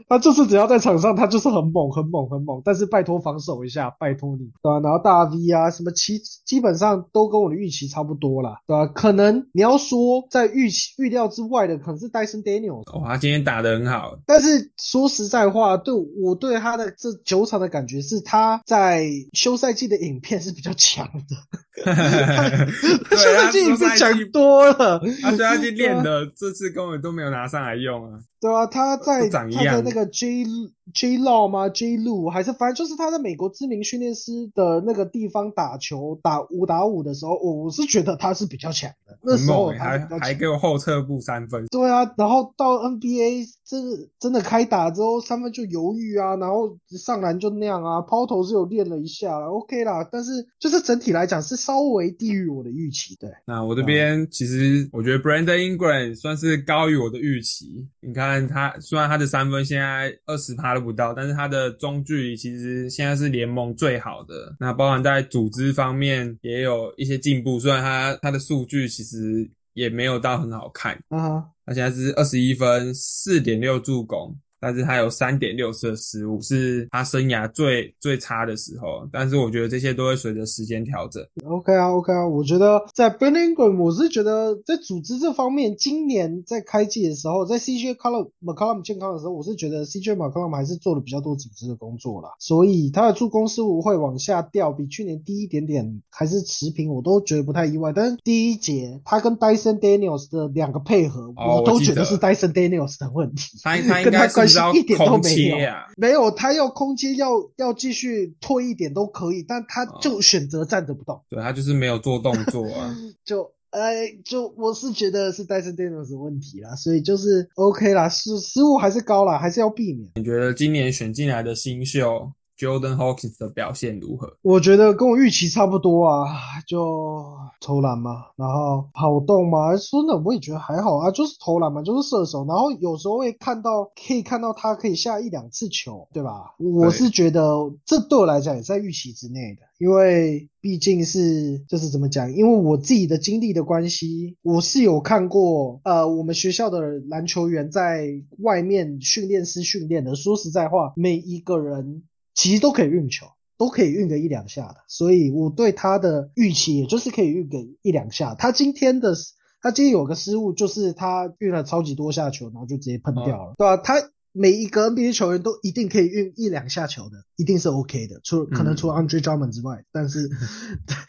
[0.07, 2.61] 他就是只要在场上，他就是很猛、很猛、很猛。
[2.63, 4.79] 但是拜托防守一下，拜托你，对吧？
[4.79, 8.87] 然后大 V 啊，什么其基本上都跟我的预期差不多啦，对吧？
[8.87, 12.81] 可能你要说在预期预料之外的，可能是戴森 Daniel。
[12.91, 14.17] 哦，他今天打得很好。
[14.25, 21.35] 但是说实在话，对我对他的这九场的感觉是他在休赛季的影片是比较强的。
[21.85, 28.19] 对休赛啊，季已经休赛季讲多了，他现在去练的这次根本都没有拿上来用啊。
[28.41, 30.43] 对啊，他在他在那个 J
[30.93, 39.17] J Law 吗？J Lu 还是反正就是他在美国知名训练师的那个地方打球，打五打五的时候，我我是觉得他是比较强的。
[39.21, 39.97] 那时候还。
[40.21, 53.29] 还给我后撤步三分，对啊，然后到 NBA 真的真的开打之后，三分就犹豫啊，然后上篮就那样啊，抛投是有练了一下啦 OK 啦，但是就是整体来讲是稍微低于我的预期，对。
[53.45, 57.87] 那我这边其实我觉得 Brandon Ingram 算是高于我的预期。
[57.99, 64.55] 你看他虽然他的三分现在二十趴都不到，但是他的中距离其实现在是联盟最好的。
[64.59, 70.93] 那包含在组织方面也有一些进步，虽然他他的数据其实也没有到很好看。
[71.09, 79.07] 啊哈，他现在是二十一分，四点六助攻，但是他有三点六次的失误，是他生涯最最差的时候。
[79.11, 81.23] 但是我觉得这些都会随着时间调整。
[81.45, 88.81] OK 啊，OK 啊，我觉得在 b e n i n g r a m 我是觉得在组织这方面，今年在开季的时候，在 CJ Column McCollum
[88.81, 97.93] 健康的时候，我是觉得 CJ McCollum 还是做了比较多组织的工作啦，所以他的助攻失误会往下掉，比去年低一点点，还是持平，我都觉得不太意外。
[97.93, 103.59] 但是第一节他跟 Dyson Daniels 的两个配合，哦我都觉得是 Dyson Daniels 的问题。
[103.63, 105.87] 他他 应跟他该一点都没有啊？
[105.97, 111.21] 没有，他要空接要要继续退一点都可以，但他哦就选择站着不动。
[111.29, 112.95] 对他就是没有做动作啊。
[113.25, 120.09] 就哎，就我是觉得是戴森电脑的问题啦，所以就是 OK 啦，失失误还是高啦，还是要避免。
[120.15, 124.37] 你觉得今年选进来的新秀 Jordan Hawkins 的表现如何？
[124.41, 126.25] 我觉得跟我预期差不多啊，
[126.67, 136.55] 就投篮嘛，然后跑动嘛，说呢我也觉得还好啊，就是投篮嘛，就是射手，然后有时候会看到可以看到他可以下一两次球，对吧？
[136.57, 148.07] 我是觉得这对我来讲也在预期之内的，因为毕竟是就是怎么讲，因为我自己的经历的关系，我是有看过呃我们学校的篮球员在
[148.39, 152.03] 外面训练师训练的，说实在话，每一个人
[152.37, 153.25] 其实都可以运球。
[153.59, 158.35] 都可以运个一两下的，所以我对他的预期也就是可以运个一两下。
[158.35, 159.15] 他今天的
[159.63, 163.95] 他今天有个失误，就是他运了超级多下球，然后就直接喷掉了，对吧、他
[164.31, 170.29] 每一个 NBA 球员都一定可以运一两下球的，一定是 OK 的，除可能除了 Andre Drummond 之外，但是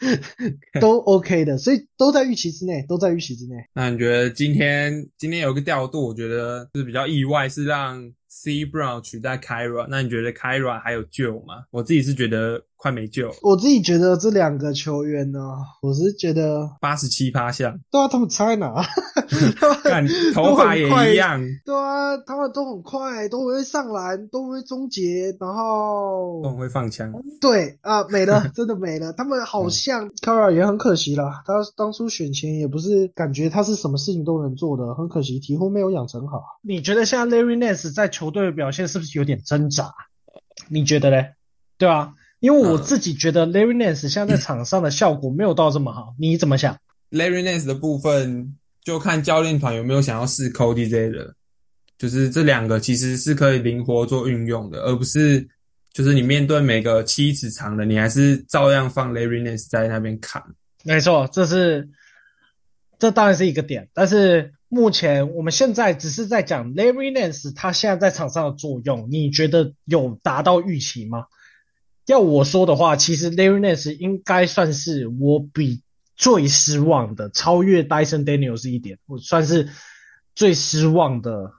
[0.81, 3.57] 都 OK 的，所以都在预期之内，都在预期之内。
[3.75, 9.87] 那你觉得今天今天有个调度，我觉得是比较意外，是让 C Brown 取代 Kyra。
[9.89, 11.65] 那你觉得 Kyra 还有救吗？
[11.71, 15.39] 我自己是觉得快没救，我自己觉得这两个球员呢，
[15.81, 18.73] 我是觉得，八十七趴像，对啊，他们差在哪？
[19.83, 27.11] 看 头发也一样，对啊，他们都很快，都会上篮，都会终结，然后都很会放枪。
[27.41, 29.11] 对啊，没了，真的没了。
[29.11, 36.41] 他们好像 Kara 也很可惜啦，他当初选前也不是感觉他是什么事情都能做的，很可惜，几乎没有养成好。
[36.61, 39.93] 你觉得现在 Larry Nance 在球队的表现是不是有点挣扎？
[40.69, 41.33] 你觉得嘞？
[41.77, 46.77] 对啊，因为我自己觉得 Larry Nance 现在在场上的效果没有到这么好，你怎么想
[47.11, 51.35] ？Larry Nance 的部分就看教练团有没有想要试 Cody 的，
[51.97, 55.45] 就是这两个其实是可以灵活做运用的，而不是
[55.91, 60.41] 就是你面对每个七尺长的，你还是照样放 Larry Nance 在那边砍。
[60.83, 61.89] 没错，这是
[62.99, 71.25] 这当然是一个点，但是目前我们现在只是在讲 Larry Nance 他现在在场上的作用，你觉得有达到预期吗？
[72.09, 75.83] 要我说的话，其实 Larry Nance 应该算是我比
[76.15, 79.69] 最失望的，超越 Dyson Daniels 一点，我算是
[80.33, 81.51] 最失望的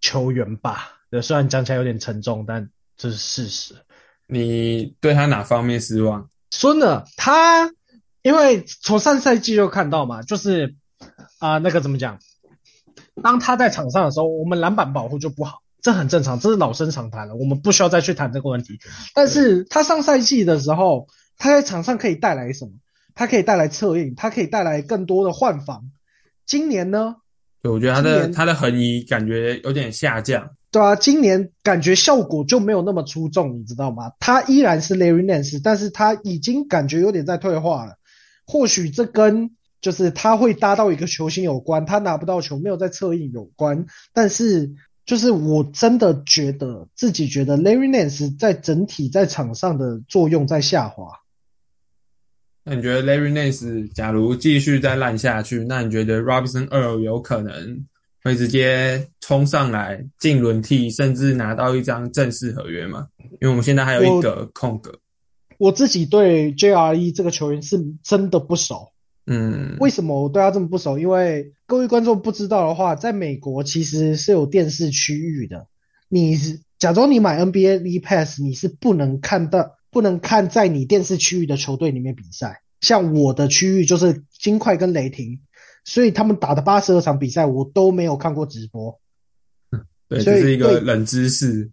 [0.00, 0.98] 球员吧。
[1.10, 3.76] 对，虽然讲起来有点沉重，但这是事实。
[4.26, 6.28] 你对他哪方面失望？
[6.50, 7.72] 说呢，他
[8.22, 10.74] 因为从上赛季就看到嘛，就是
[11.38, 12.18] 啊、呃那个怎么讲？
[13.22, 18.80] 当他在场上的时候，我们篮板保护就不好，这很正常，这是老生常谈了，我们不需要再去谈这个问题。
[19.14, 22.72] 但是他上赛季的时候，他在场上可以带来什么？
[23.14, 25.90] 他可以带来策应，他可以带来更多的换防。
[26.46, 27.16] 今年呢？
[27.62, 30.52] 对，我觉得他的他的横移感觉有点下降。
[30.70, 34.12] 对啊，今年感觉效果就没有那么出众，你知道吗？
[34.18, 37.98] 他依然是 Larry Nance，但是他已经感觉有点在退化了。
[38.46, 39.50] 或许这跟
[39.82, 43.84] 就是他会搭到一个球星有关，他拿不到球没有在策应有关。
[44.14, 44.72] 但是
[45.06, 51.20] 就是我真的觉得自己觉得 Larry Nance 在整体在场上的作用在下滑。
[52.64, 57.84] 那你觉得 Larry Nance 假如继续再烂下去，那你觉得 Robinson Earl 有可能
[58.22, 63.08] 会直接冲上来进轮替，甚至拿到一张正式合约吗？
[63.18, 64.98] 因为我们现在还有一个空格。
[65.58, 68.93] 我自己对 JRE 这个球员是真的不熟。
[69.26, 70.98] 嗯，为什么我对他这么不熟？
[70.98, 75.66] 因为各位观众不知道的话，在美国其实是有电视区域的。
[76.08, 82.60] 你是假装你买 NBA League Pass，你是不能看到、不能看在你电视区域的球队里面比赛。
[82.82, 85.40] 像我的区域就是金块跟雷霆，
[85.86, 89.00] 所以他们打的八十二场比赛我都没有看过直播。
[90.06, 91.70] 对，这是一个冷知识。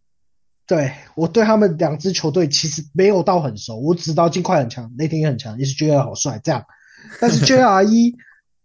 [0.66, 6.64] 对我对他们两支球队其实没有到很熟，我只知道金块很强，雷霆也很强，也是觉得好帅这样。
[7.20, 8.16] 但是 JRE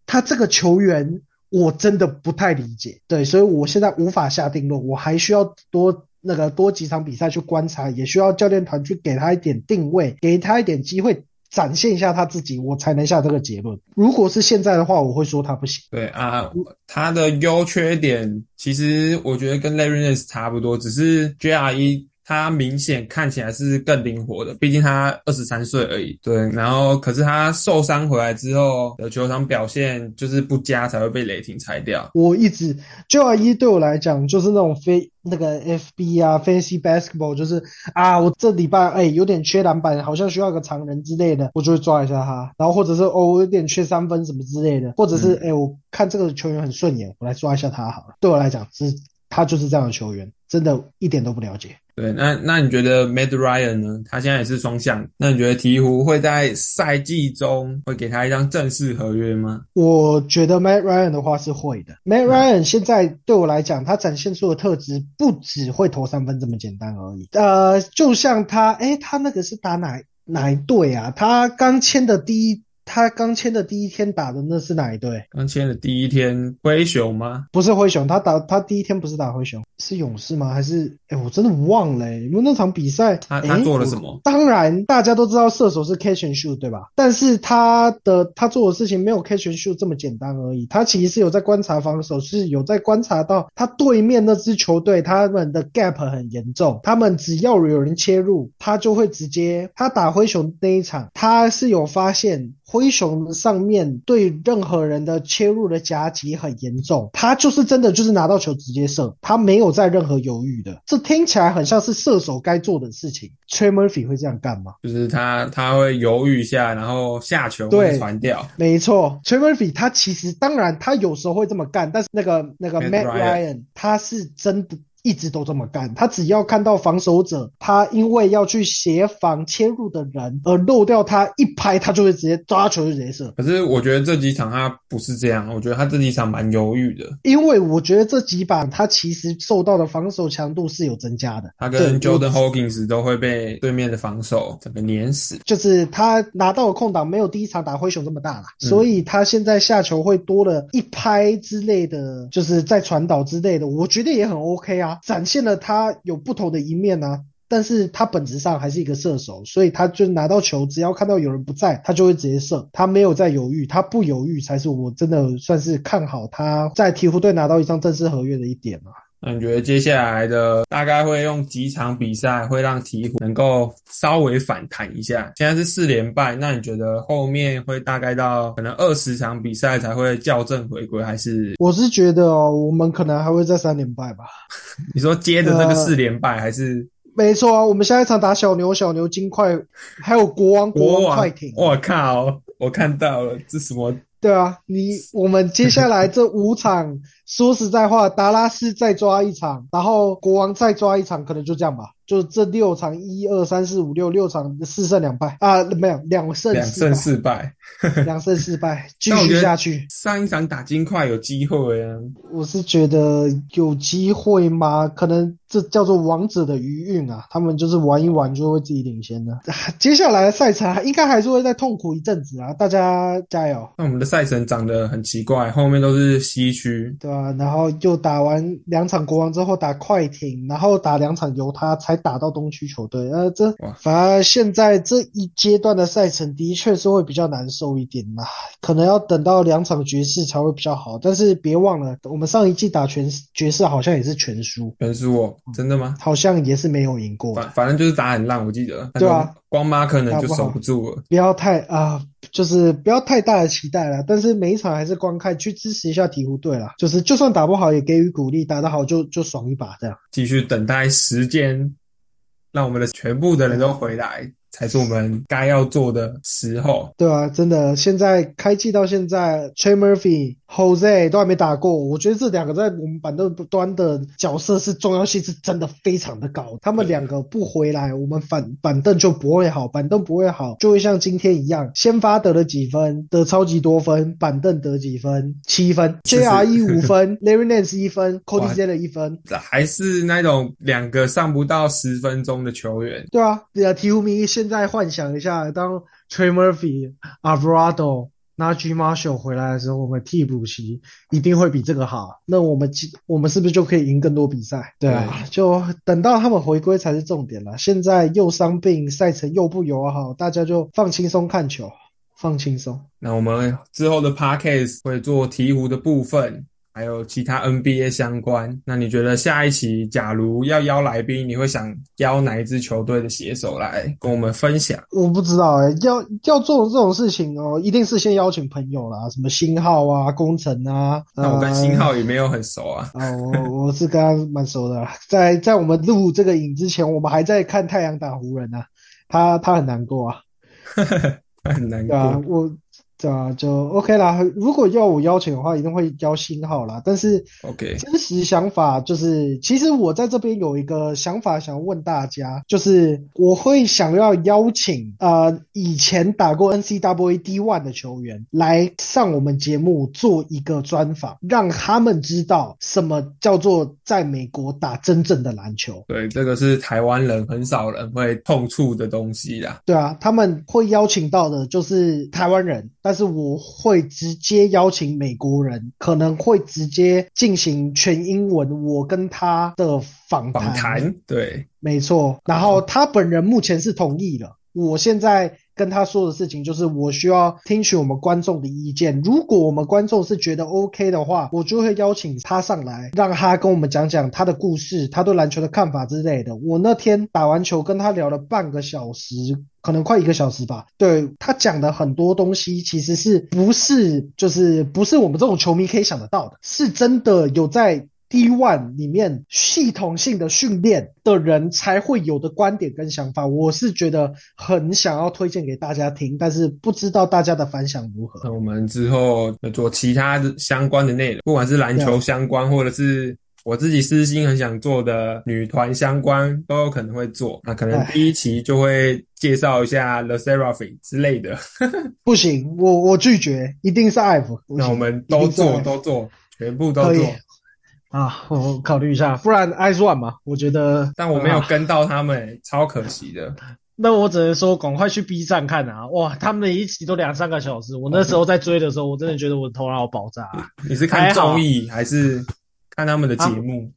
[0.06, 13.78] 他这个球员我真的不太理解，对，所以我现在无法下定论，我还需要多那个多几场比赛去观察，也需要教练团去给他一点定位，给他一点机会展现一下他自己，我才能下这个结论。
[13.94, 15.84] 如果是现在的话，我会说他不行。
[15.90, 16.50] 对啊，
[16.86, 26.18] 他的优缺点其实我觉得跟 Larry Nance 差不多，只是 JRE 他明显看起来是更灵活的，毕竟他二十三岁而已。
[26.20, 32.10] 对，然后可是他受伤回来之后的球场表现就是不佳，才会被雷霆裁掉。
[32.14, 32.76] 我一直
[33.08, 37.62] JRE 对我来讲就是那种非那个 FB 啊，Fancy Basketball，就是
[37.94, 42.52] 啊，我这礼拜哎有点缺篮板，好像需要个常人之类的，我就会抓一下他。
[42.58, 48.16] 然后或者是哦，我有点缺三分什么之类的，或者是哎、我看这个球员很顺眼，我来抓一下他好了。
[48.20, 48.92] 对我来讲，是
[49.28, 51.76] 他就是这样的球员，真的一点都不了解。
[51.94, 54.02] 对，那那你觉得 Matt Ryan 呢？
[54.04, 59.62] 他现在也是双向，那你觉得鹈鹕会在赛季中会给他一张正式合约吗？
[59.72, 61.94] 我觉得 Matt Ryan 的话是会的。
[62.04, 67.28] Matt Ryan 现在对我来讲，他展现出的特质不只会投三分这么简单而已。
[67.32, 71.14] 呃，就像他，诶，他那个是打哪哪一队啊？
[71.16, 75.24] 他刚签的第一，他刚签的第一天打的那是哪一队？
[75.30, 77.46] 刚签的第一天，灰熊吗？
[77.52, 80.54] 不是灰熊，他打他第一天不是打灰熊，是勇士吗？
[80.54, 84.20] 还是诶，我真的忘了诶，因为那场比赛他他诶做了什么？
[84.22, 86.90] 当然，大家都知道射手是 catch and shoot，对吧？
[86.94, 90.66] 但是他的他做的事情没有 catch and shoot 这么简单而已。
[90.70, 99.70] 他其实是有在观察防守，是有在观察到他对面那支球队他们的 gap 很严重，他们只要有人切入，他就会直接。
[99.74, 102.54] 他打灰熊那一场，他是有发现。
[102.76, 110.82] 灰熊上面对任何人的切入的夹击很严重，他就是真的就是拿到球直接射，他没有在任何犹豫的。
[110.84, 113.30] 这听起来很像是射手该做的事情。
[113.50, 114.74] Trey Murphy 会这样干吗？
[114.82, 118.46] 就是他他会犹豫一下，然后下球对会传掉。
[118.56, 124.76] 没错，Trey Murphy 他其实当然他有时候会这么干，但是那个那个 Matt Ryan 他是真的。
[125.06, 133.32] 一直都这么干，他只要看到防守者，他因为要去协防切入的人而漏掉他一拍，他就会直接抓球就直接射。
[133.36, 137.06] 可是我觉得这几场他不是这样，我觉得他这几场蛮犹豫的。
[137.22, 141.50] 因为我觉得这几把他其实受到的防守强度是有增加的。
[141.56, 145.38] 他跟对 Jordan Hawkins 都会被对面的防守整个碾死。
[145.44, 157.22] 就是他拿到的空档没有第一场打灰熊这么大了，嗯所以他现在下球会多了一拍之类的，就是在传导之类的，我觉得也很 OK 啊，展现了他有不同的一面啊。
[157.48, 169.05] 但是他本质上还是一个射手，所以他就拿到球，只要看到有人不在，他就会直接射，他没有在犹豫，他不犹豫才是我真的算是看好他在鹈鹕队拿到一张正式合约的一点啊。
[169.20, 175.32] 那你觉得接下来的大概会用几场比赛会让鹈鹕能够稍微反弹一下？
[175.36, 184.24] 现在是四连败，那你觉得后面会大概到可能二十场比赛才会校正回归，还是我是觉得哦，我们可能还会再三连败吧。
[184.94, 189.58] 你说接着这个四连败，还是没错啊，我们下一场打小牛，小牛金块，
[190.02, 191.52] 还有国王，国国王王快艇。？
[191.56, 193.96] 我靠，我看到了，这什么？
[194.20, 201.95] 对啊，你我们接下来这五场，说实在话，达拉斯再抓一场，然后国王再抓一场，可能就这样吧。
[202.06, 207.52] 就这六场，一二三四五六六场，四胜两败啊，没有两胜两胜四败，
[208.04, 209.86] 两胜四败， 继续下去。
[209.90, 211.96] 上一场打金块有机会啊，
[212.32, 214.86] 我是觉得有机会吗？
[214.88, 219.32] 可能这叫做王者的余韵啊，他们就是玩一玩就会自己领先的。
[219.32, 219.40] 啊
[219.78, 233.10] 接下来的赛程应该还是会再痛苦一阵子啊，大家加油，那我们的赛程长得很奇怪，后面都是西区，对啊、然后又打完两场国王之后打快艇，然后打两场犹他，才打到东区球队。
[233.10, 238.24] 呃，这哇反而现在这一阶段的赛程的确是会比较难受一点啦，
[238.60, 240.98] 可能要等到两场爵士才会比较好。
[240.98, 244.74] 但是别忘了，我们上一季打全爵士好像也是全输。
[244.78, 245.96] 全输哦，真的吗？
[246.00, 248.90] 好像也是没有赢过，反反正就是打很烂，我记得。
[248.94, 251.02] 对啊，光妈可能就守不住了。
[251.08, 254.04] 不要太啊、就是不要太大的期待了。
[254.06, 256.74] 但是每一场还是观看，去支持一下鹈鹕队啦。
[256.78, 259.96] 就是就算打不好，也给予鼓励；打得好就就爽一把这样。
[260.12, 261.74] 继续等待时间，
[262.52, 266.90] 让我们的全部的人都回来，才是我们该要做的时候。
[266.96, 276.58] 对啊，真的，现在开季到现在，Trey Murphy、Jose 都还没打过，我觉得这两个在我们板凳端的角色是重要性是真的非常的高。
[276.62, 293.04] 他们两个不回来，我们板板凳就不会好，板凳不会好，就会像今天一样，先发得了几分，得超级多分，板凳得几分，七分，JRE 五分， Larry Nance 一分，Cody Zeller 一分，还是那种两个上不到十分钟的球员。
[293.10, 300.80] 对啊，呃，鹈鹕迷现在幻想一下，当 Trey Murphy、Alvarado、Najee Marshall 回来的时候，我们替补席
[301.10, 302.20] 一定会比这个好。
[302.26, 302.70] 那我们
[303.06, 304.74] 我们是不是就可以赢更多比赛？
[304.78, 307.56] 对啊，就等到他们回归才是重点了。
[307.56, 311.70] 现在又伤病，赛程又不友好，大家就放轻松看球，
[312.18, 312.80] 放轻松。
[312.98, 316.46] 那我们之后的 Podcast 会做鹈鹕的部分。
[316.76, 324.78] 还有其他 NBA 相关，那你觉得下一期假如要邀来宾，你会想邀哪一支球队的写手来跟我们分享？
[324.90, 331.02] 我不知道哎，要要做这种事情哦，一定是先邀请朋友啦，什么星号啊、工程啊。
[331.14, 332.90] 那我跟星号也没有很熟啊。
[332.92, 333.00] 哦，
[333.32, 338.58] 我我是跟他蛮熟的，在在我们录这个影之前，我们还在看太阳打湖人呢，
[339.08, 340.16] 他他很难过啊，
[341.42, 342.22] 很难过。
[342.28, 342.54] 我。
[342.98, 344.22] 对啊，就 OK 啦。
[344.34, 346.80] 如果要我邀请的话，一定会邀新号啦。
[346.82, 365.84] 但是，OK，真实想法就是，其实我在这边有一个想法想问大家，就是我会想要邀请呃以前打过 NCAA D1 的球员来上我们节目做一个专访，让他们知道什么叫做在美国打真正的篮球。
[365.86, 369.60] 对，这个是台湾人很少人会碰触的东西啦。
[369.66, 372.70] 对啊，他们会邀请到的就是台湾人。
[372.86, 380.94] 但是我会直接邀请美国人，可能会直接进行全英文，我跟他的访谈。
[381.04, 382.20] 对，没错。
[382.24, 384.36] 然后他本人目前是同意了。
[384.52, 385.36] 我现在。
[385.56, 389.00] 跟他说的事情就是，我需要听取我们观众的意见。
[389.02, 396.36] 如果我们观众是觉得 OK 的话，我就会邀请他上来，让他跟我们讲讲他的故事，他对篮球的看法之类的。
[396.36, 399.14] 我那天打完球跟他聊了半个小时，
[399.62, 400.66] 可能快一个小时吧。
[400.76, 407.88] 对他讲的很多东西，其实是不是就是不是我们这种球迷可以想得到的，是真的有在。
[408.08, 418.20] D one 里面系统性的训练的人才会有的观点跟想法，我是觉得很想要推荐给大家听，但是不知道大家的反响如何。
[418.22, 427.40] 那我们之后做其他的相关的内容，不管是篮球相关，或者是我自己私心很想做的女团相关，都有可能会做。
[427.44, 431.36] 那可能第一期就会介绍一下 The Seraphim 之类的。
[432.04, 434.40] 不行，我我拒绝，一定是 F。
[434.48, 437.04] 那我们都做，都做，全部都做。
[437.90, 443.34] 啊，我考虑一下，不然 i one 嘛，我觉得，但我没有跟到他们，超可惜的。
[443.78, 445.86] 那我只能说，赶快去 B 站看啊！
[445.88, 450.26] 哇，他们一集都两三个小时，我那时候在追的时候，我真的觉得我的头脑爆炸。
[450.66, 452.24] 你是看综艺还是
[452.70, 453.70] 看他们的节目？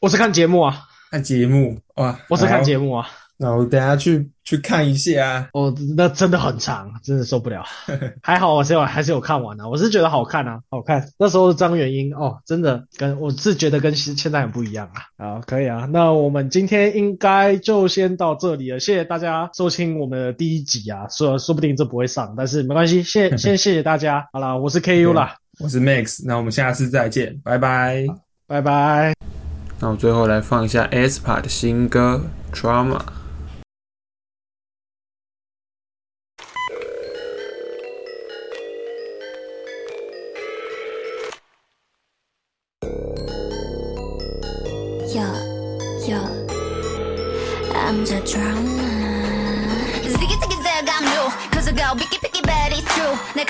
[0.00, 3.06] 我是看节目啊，看节目哇，我是看节目啊。
[3.36, 5.48] 那我等下去去看一下。
[5.52, 7.64] 哦，那真的很长，真的受不了。
[8.22, 11.08] 还好我是有还是有看完的，我是觉得好看啊，好看。
[11.18, 15.02] 那时候张元英哦，真的跟我是觉得跟现现在很不一样啊。
[15.18, 15.88] 好，可以啊。
[15.92, 21.06] 那我们今天应该就先到这里了，谢谢大家收听我们的第一集啊。
[21.08, 24.26] 说说不定这不会上，但是没关系，谢先 谢谢大家。
[24.32, 28.06] 好啦，我是 KU 啦，我是 Max，那我们下次再见，拜拜，
[28.46, 29.14] 拜拜。
[29.78, 32.20] 那我最后来放一下 aespa 的新歌
[32.52, 33.00] Trauma。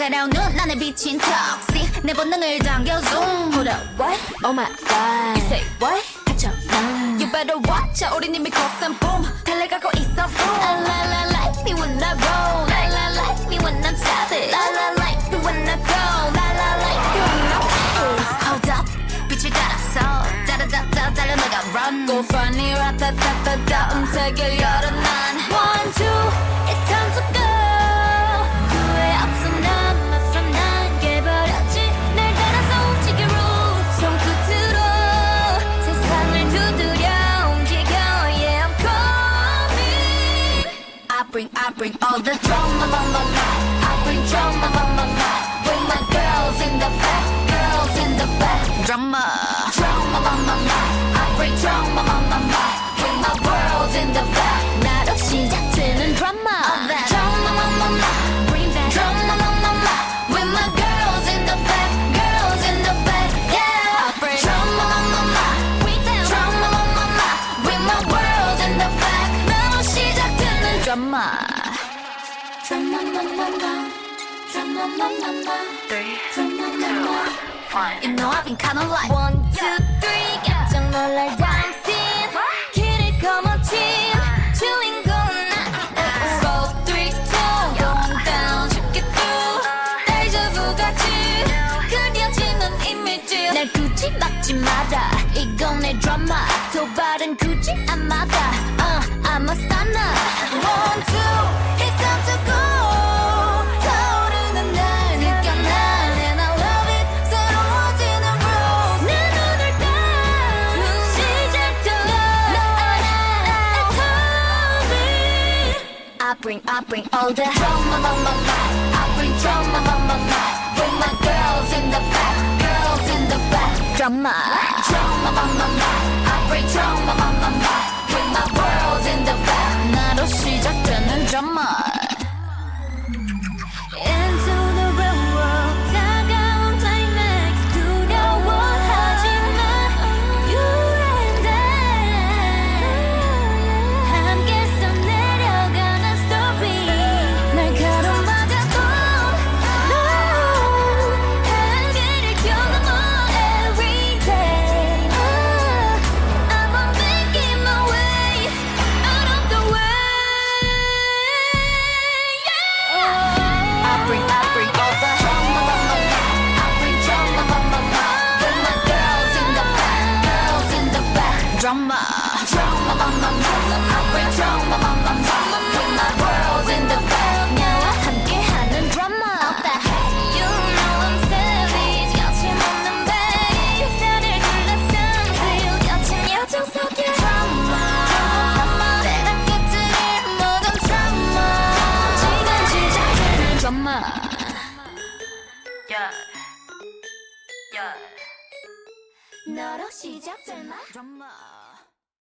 [0.01, 4.19] 날카로운 눈 안에 비친 턱시 내 본능을 당겨 zoom Hold up what?
[4.43, 6.03] Oh my god You say what?
[6.25, 11.21] 갇혀 난 You better watch out 우린 이미 cross boom 달려가고 있어 boom La la
[11.31, 15.23] like me when I roll La la like me when I'm savage La la like
[15.31, 16.03] me when I go
[16.35, 17.63] La la like me when I'm
[17.95, 18.85] pissed Hold up
[19.29, 26.60] 빛을 따라서 짜라짜짜 달려나가 run Go funny 라타타타타 음색을 열어 난 One two
[41.82, 43.42] bring all the drama, la la la.
[43.82, 45.11] I bring drama, la la la.
[75.88, 76.58] three, two,
[77.72, 78.02] one.
[78.02, 80.12] You know I've been kinda like one, two, three.
[116.52, 118.76] bring, I bring all the drama on my mind.
[118.92, 120.56] I bring drama on my mind.
[120.76, 123.96] Bring my girls in the back, girls in the back.
[123.96, 124.34] Drama.
[124.88, 126.08] Drama on my mind.
[126.28, 127.90] I bring drama on my mind.
[128.12, 129.72] Bring my world in the back.
[129.92, 131.81] 나로 시작되는 drama.